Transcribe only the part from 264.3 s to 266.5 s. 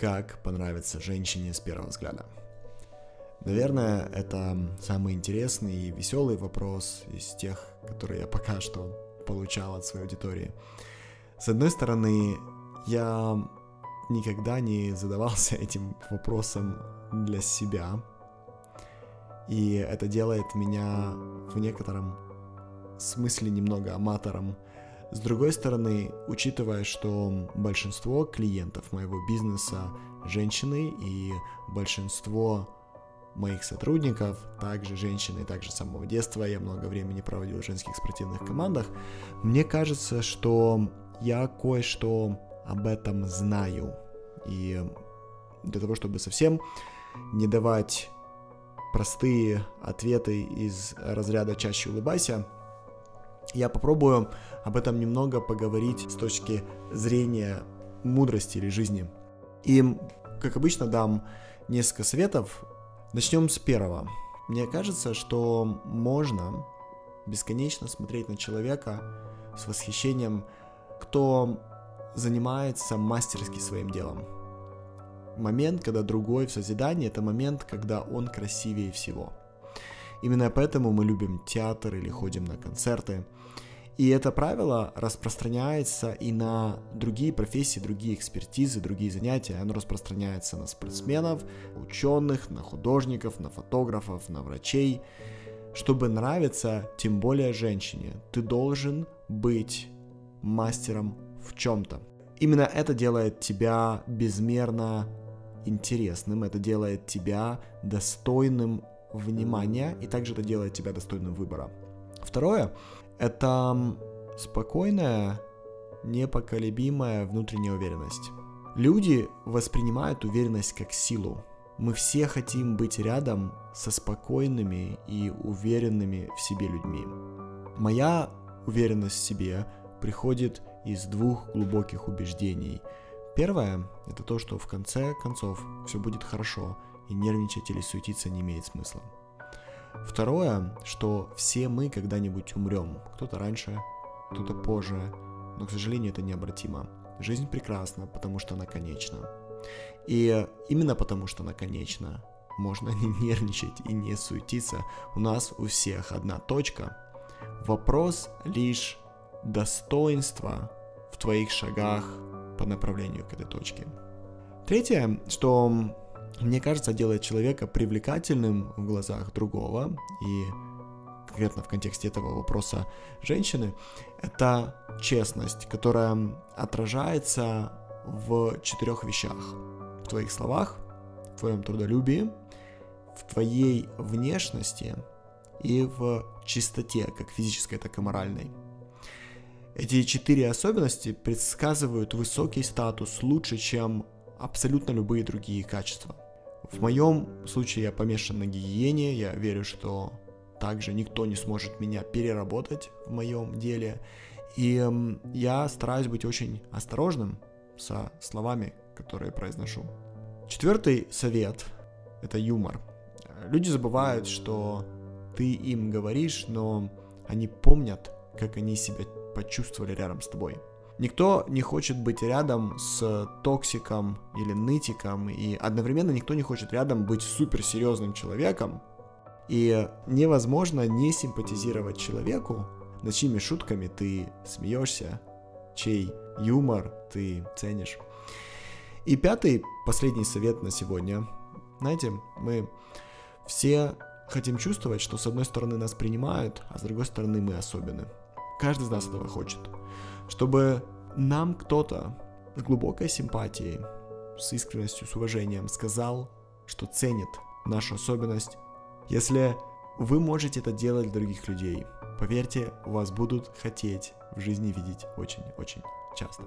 в жизни видеть очень-очень часто.